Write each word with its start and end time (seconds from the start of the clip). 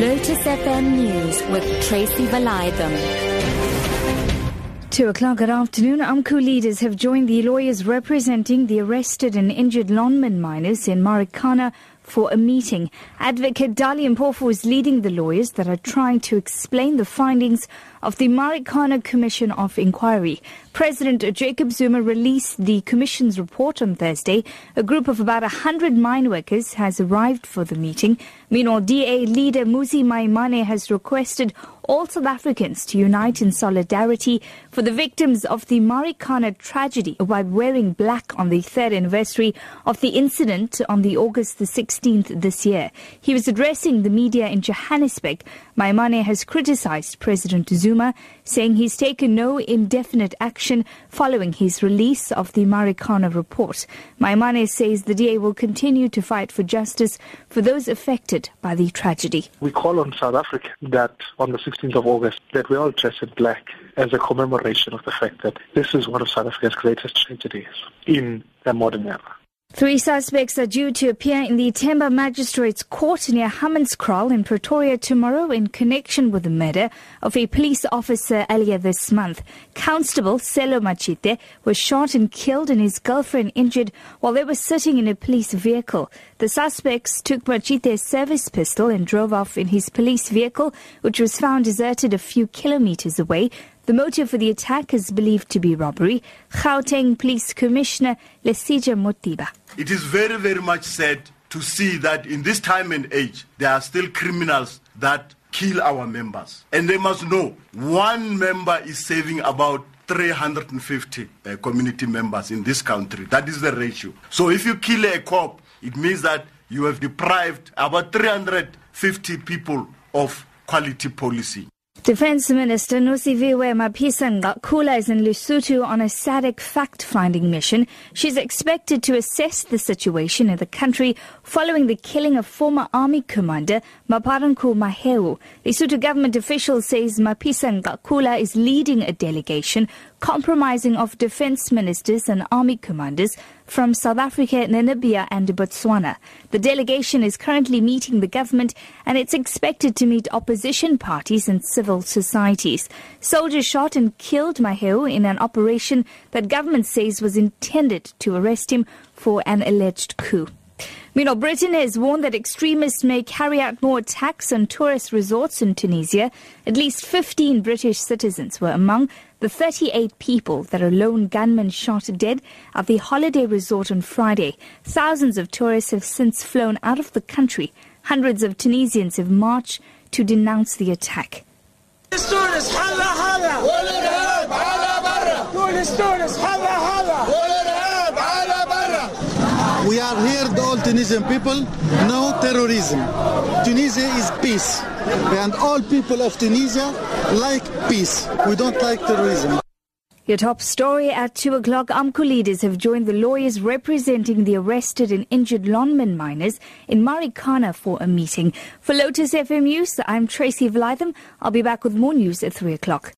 Lotus 0.00 0.38
FM 0.38 0.92
News 0.92 1.42
with 1.50 1.86
Tracy 1.86 2.26
Valaydham. 2.28 2.90
Two 4.88 5.08
o'clock 5.08 5.36
good 5.36 5.50
afternoon. 5.50 5.98
AMCU 5.98 6.42
leaders 6.42 6.80
have 6.80 6.96
joined 6.96 7.28
the 7.28 7.42
lawyers 7.42 7.84
representing 7.84 8.66
the 8.66 8.80
arrested 8.80 9.36
and 9.36 9.52
injured 9.52 9.88
Lonmin 9.88 10.38
miners 10.38 10.88
in 10.88 11.02
Marikana 11.02 11.74
for 12.10 12.28
a 12.32 12.36
meeting. 12.36 12.90
Advocate 13.18 13.74
Dali 13.74 14.12
Mpofu 14.14 14.50
is 14.50 14.64
leading 14.64 15.02
the 15.02 15.10
lawyers 15.10 15.52
that 15.52 15.68
are 15.68 15.76
trying 15.76 16.20
to 16.20 16.36
explain 16.36 16.96
the 16.96 17.04
findings 17.04 17.68
of 18.02 18.16
the 18.16 18.28
Marikana 18.28 19.02
Commission 19.02 19.50
of 19.52 19.78
Inquiry. 19.78 20.42
President 20.72 21.22
Jacob 21.34 21.70
Zuma 21.72 22.02
released 22.02 22.64
the 22.64 22.80
commission's 22.82 23.38
report 23.38 23.80
on 23.80 23.94
Thursday. 23.94 24.42
A 24.76 24.82
group 24.82 25.06
of 25.06 25.20
about 25.20 25.42
100 25.42 25.96
mine 25.96 26.30
workers 26.30 26.74
has 26.74 27.00
arrived 27.00 27.46
for 27.46 27.64
the 27.64 27.74
meeting. 27.74 28.18
Meanwhile, 28.48 28.80
DA 28.80 29.26
leader 29.26 29.64
Mmusi 29.64 30.02
Maimane 30.02 30.64
has 30.64 30.90
requested 30.90 31.52
all 31.90 32.06
South 32.06 32.24
Africans 32.24 32.86
to 32.86 32.98
unite 32.98 33.42
in 33.42 33.50
solidarity 33.50 34.40
for 34.70 34.80
the 34.80 34.92
victims 34.92 35.44
of 35.44 35.66
the 35.66 35.80
Marikana 35.80 36.56
tragedy 36.56 37.16
by 37.18 37.42
wearing 37.42 37.94
black 37.94 38.32
on 38.38 38.48
the 38.48 38.60
third 38.60 38.92
anniversary 38.92 39.52
of 39.84 40.00
the 40.00 40.10
incident 40.10 40.80
on 40.88 41.02
the 41.02 41.16
August 41.16 41.58
the 41.58 41.64
16th 41.64 42.42
this 42.42 42.64
year. 42.64 42.92
He 43.20 43.34
was 43.34 43.48
addressing 43.48 44.04
the 44.04 44.08
media 44.08 44.46
in 44.46 44.60
Johannesburg. 44.60 45.42
Maimane 45.76 46.22
has 46.22 46.44
criticized 46.44 47.18
President 47.18 47.68
Zuma, 47.70 48.14
saying 48.44 48.76
he's 48.76 48.96
taken 48.96 49.34
no 49.34 49.58
indefinite 49.58 50.36
action 50.38 50.84
following 51.08 51.52
his 51.52 51.82
release 51.82 52.30
of 52.30 52.52
the 52.52 52.66
Marikana 52.66 53.34
report. 53.34 53.84
Maimane 54.20 54.68
says 54.68 55.04
the 55.04 55.14
DA 55.14 55.38
will 55.38 55.54
continue 55.54 56.08
to 56.10 56.22
fight 56.22 56.52
for 56.52 56.62
justice 56.62 57.18
for 57.48 57.60
those 57.60 57.88
affected 57.88 58.48
by 58.62 58.76
the 58.76 58.90
tragedy. 58.90 59.46
We 59.58 59.72
call 59.72 59.98
on 59.98 60.12
South 60.12 60.36
Africa 60.36 60.68
that 60.82 61.16
on 61.40 61.50
the 61.50 61.58
16th 61.58 61.79
of 61.82 62.06
August 62.06 62.40
that 62.52 62.68
we 62.68 62.76
all 62.76 62.90
dress 62.90 63.14
in 63.22 63.30
black 63.36 63.70
as 63.96 64.12
a 64.12 64.18
commemoration 64.18 64.92
of 64.92 65.04
the 65.04 65.10
fact 65.10 65.42
that 65.42 65.58
this 65.74 65.94
is 65.94 66.06
one 66.06 66.20
of 66.20 66.28
South 66.28 66.46
Africa's 66.46 66.74
greatest 66.74 67.16
tragedies 67.16 67.66
in 68.06 68.44
the 68.64 68.72
modern 68.72 69.06
era. 69.06 69.36
Three 69.72 69.98
suspects 69.98 70.58
are 70.58 70.66
due 70.66 70.90
to 70.94 71.08
appear 71.08 71.42
in 71.42 71.56
the 71.56 71.70
Temba 71.70 72.12
Magistrates 72.12 72.82
Court 72.82 73.28
near 73.30 73.48
Hammanskraal 73.48 74.32
in 74.32 74.42
Pretoria 74.42 74.98
tomorrow 74.98 75.52
in 75.52 75.68
connection 75.68 76.32
with 76.32 76.42
the 76.42 76.50
murder 76.50 76.90
of 77.22 77.36
a 77.36 77.46
police 77.46 77.86
officer 77.92 78.44
earlier 78.50 78.78
this 78.78 79.12
month. 79.12 79.42
Constable 79.76 80.40
Selo 80.40 80.80
Machite 80.80 81.38
was 81.64 81.78
shot 81.78 82.16
and 82.16 82.32
killed 82.32 82.68
and 82.68 82.80
his 82.80 82.98
girlfriend 82.98 83.52
injured 83.54 83.92
while 84.18 84.32
they 84.32 84.44
were 84.44 84.56
sitting 84.56 84.98
in 84.98 85.06
a 85.06 85.14
police 85.14 85.52
vehicle. 85.52 86.10
The 86.38 86.48
suspects 86.48 87.22
took 87.22 87.46
Machite's 87.46 88.02
service 88.02 88.48
pistol 88.48 88.88
and 88.88 89.06
drove 89.06 89.32
off 89.32 89.56
in 89.56 89.68
his 89.68 89.88
police 89.88 90.30
vehicle, 90.30 90.74
which 91.00 91.20
was 91.20 91.38
found 91.38 91.64
deserted 91.64 92.12
a 92.12 92.18
few 92.18 92.48
kilometers 92.48 93.20
away. 93.20 93.50
The 93.86 93.94
motive 93.94 94.30
for 94.30 94.38
the 94.38 94.50
attack 94.50 94.94
is 94.94 95.10
believed 95.10 95.50
to 95.50 95.58
be 95.58 95.74
robbery. 95.74 96.22
Gauteng 96.52 97.18
Police 97.18 97.52
Commissioner 97.52 98.16
Lesetja 98.44 98.94
Mothiba. 98.94 99.48
It 99.76 99.90
is 99.90 100.02
very, 100.04 100.36
very 100.36 100.60
much 100.60 100.84
sad 100.84 101.30
to 101.48 101.60
see 101.60 101.96
that 101.98 102.26
in 102.26 102.42
this 102.42 102.60
time 102.60 102.92
and 102.92 103.12
age, 103.12 103.46
there 103.58 103.70
are 103.70 103.80
still 103.80 104.08
criminals 104.10 104.80
that 104.96 105.34
kill 105.50 105.80
our 105.82 106.06
members. 106.06 106.64
And 106.72 106.88
they 106.88 106.98
must 106.98 107.26
know 107.26 107.56
one 107.72 108.38
member 108.38 108.80
is 108.84 109.04
saving 109.04 109.40
about 109.40 109.84
350 110.06 111.28
uh, 111.46 111.56
community 111.56 112.06
members 112.06 112.50
in 112.50 112.62
this 112.62 112.82
country. 112.82 113.24
That 113.26 113.48
is 113.48 113.60
the 113.60 113.72
ratio. 113.72 114.12
So 114.28 114.50
if 114.50 114.64
you 114.66 114.76
kill 114.76 115.04
a 115.06 115.20
cop, 115.20 115.62
it 115.82 115.96
means 115.96 116.22
that 116.22 116.46
you 116.68 116.84
have 116.84 117.00
deprived 117.00 117.70
about 117.76 118.12
350 118.12 119.38
people 119.38 119.88
of 120.14 120.46
quality 120.66 121.08
policy. 121.08 121.66
Defense 122.02 122.48
Minister 122.48 122.96
Nosiviwe 122.98 123.74
Mapisa-Nqakula 123.74 124.96
is 124.96 125.10
in 125.10 125.18
Lesotho 125.20 125.84
on 125.84 126.00
a 126.00 126.06
SADC 126.06 126.58
fact-finding 126.58 127.50
mission. 127.50 127.86
She's 128.14 128.38
expected 128.38 129.02
to 129.02 129.18
assess 129.18 129.64
the 129.64 129.78
situation 129.78 130.48
in 130.48 130.56
the 130.56 130.64
country 130.64 131.14
following 131.42 131.88
the 131.88 131.96
killing 131.96 132.38
of 132.38 132.46
former 132.46 132.88
army 132.94 133.20
commander 133.20 133.82
Maaparankoe 134.08 134.74
Mahao. 134.74 135.38
Lesotho 135.66 136.00
government 136.00 136.36
official 136.36 136.80
says 136.80 137.18
Mapisa-Nqakula 137.20 138.40
is 138.40 138.56
leading 138.56 139.02
a 139.02 139.12
delegation 139.12 139.86
compromising 140.20 140.96
of 140.96 141.18
defense 141.18 141.72
ministers 141.72 142.28
and 142.28 142.46
army 142.52 142.76
commanders 142.76 143.36
from 143.64 143.94
South 143.94 144.18
Africa, 144.18 144.66
Namibia 144.68 145.26
and 145.30 145.48
Botswana. 145.48 146.16
The 146.50 146.58
delegation 146.58 147.24
is 147.24 147.36
currently 147.36 147.80
meeting 147.80 148.20
the 148.20 148.26
government 148.26 148.74
and 149.06 149.16
it's 149.16 149.34
expected 149.34 149.96
to 149.96 150.06
meet 150.06 150.28
opposition 150.32 150.98
parties 150.98 151.48
and 151.48 151.64
civil 151.64 152.02
societies. 152.02 152.88
Soldiers 153.20 153.66
shot 153.66 153.96
and 153.96 154.16
killed 154.18 154.56
Mahao 154.56 155.10
in 155.10 155.24
an 155.24 155.38
operation 155.38 156.04
that 156.32 156.48
government 156.48 156.86
says 156.86 157.22
was 157.22 157.36
intended 157.36 158.12
to 158.20 158.36
arrest 158.36 158.70
him 158.70 158.86
for 159.14 159.42
an 159.46 159.62
alleged 159.62 160.16
coup. 160.16 160.48
Meanwhile, 161.12 161.36
Britain 161.36 161.74
has 161.74 161.98
warned 161.98 162.22
that 162.22 162.36
extremists 162.36 163.02
may 163.02 163.24
carry 163.24 163.60
out 163.60 163.82
more 163.82 163.98
attacks 163.98 164.52
on 164.52 164.68
tourist 164.68 165.10
resorts 165.10 165.60
in 165.60 165.74
Tunisia. 165.74 166.30
At 166.66 166.76
least 166.76 167.04
15 167.04 167.62
British 167.62 167.98
citizens 167.98 168.60
were 168.60 168.70
among 168.70 169.08
the 169.40 169.48
38 169.48 170.16
people 170.20 170.62
that 170.64 170.82
a 170.82 170.88
lone 170.88 171.26
gunman 171.26 171.70
shot 171.70 172.08
dead 172.16 172.42
at 172.76 172.86
the 172.86 172.98
holiday 172.98 173.44
resort 173.44 173.90
on 173.90 174.02
Friday. 174.02 174.56
Thousands 174.84 175.36
of 175.36 175.50
tourists 175.50 175.90
have 175.90 176.04
since 176.04 176.44
flown 176.44 176.78
out 176.84 177.00
of 177.00 177.12
the 177.12 177.20
country. 177.20 177.72
Hundreds 178.02 178.44
of 178.44 178.56
Tunisians 178.56 179.16
have 179.16 179.30
marched 179.30 179.80
to 180.12 180.22
denounce 180.22 180.76
the 180.76 180.92
attack. 180.92 181.44
We 190.00 190.06
are 190.06 190.26
here, 190.26 190.48
the 190.48 190.62
all 190.62 190.78
Tunisian 190.78 191.22
people, 191.24 191.60
no 192.08 192.34
terrorism. 192.40 193.00
Tunisia 193.66 194.08
is 194.16 194.30
peace. 194.40 194.80
And 195.42 195.52
all 195.56 195.82
people 195.82 196.22
of 196.22 196.38
Tunisia 196.38 196.86
like 197.34 197.62
peace. 197.86 198.26
We 198.46 198.56
don't 198.56 198.80
like 198.80 199.00
terrorism. 199.00 199.60
Your 200.24 200.38
top 200.38 200.62
story 200.62 201.10
at 201.10 201.34
2 201.34 201.56
o'clock. 201.56 201.88
AMCU 201.88 202.20
leaders 202.20 202.62
have 202.62 202.78
joined 202.78 203.04
the 203.04 203.12
lawyers 203.12 203.60
representing 203.60 204.44
the 204.44 204.56
arrested 204.56 205.12
and 205.12 205.26
injured 205.28 205.64
Lonmin 205.64 206.16
miners 206.16 206.58
in 206.88 207.02
Marikana 207.02 207.74
for 207.74 207.98
a 208.00 208.06
meeting. 208.06 208.54
For 208.80 208.94
Lotus 208.94 209.34
FM 209.34 209.64
News, 209.64 210.00
I'm 210.06 210.26
Tracy 210.26 210.70
Valaydham. 210.70 211.14
I'll 211.42 211.50
be 211.50 211.60
back 211.60 211.84
with 211.84 211.94
more 211.94 212.14
news 212.14 212.42
at 212.42 212.54
3 212.54 212.72
o'clock. 212.72 213.12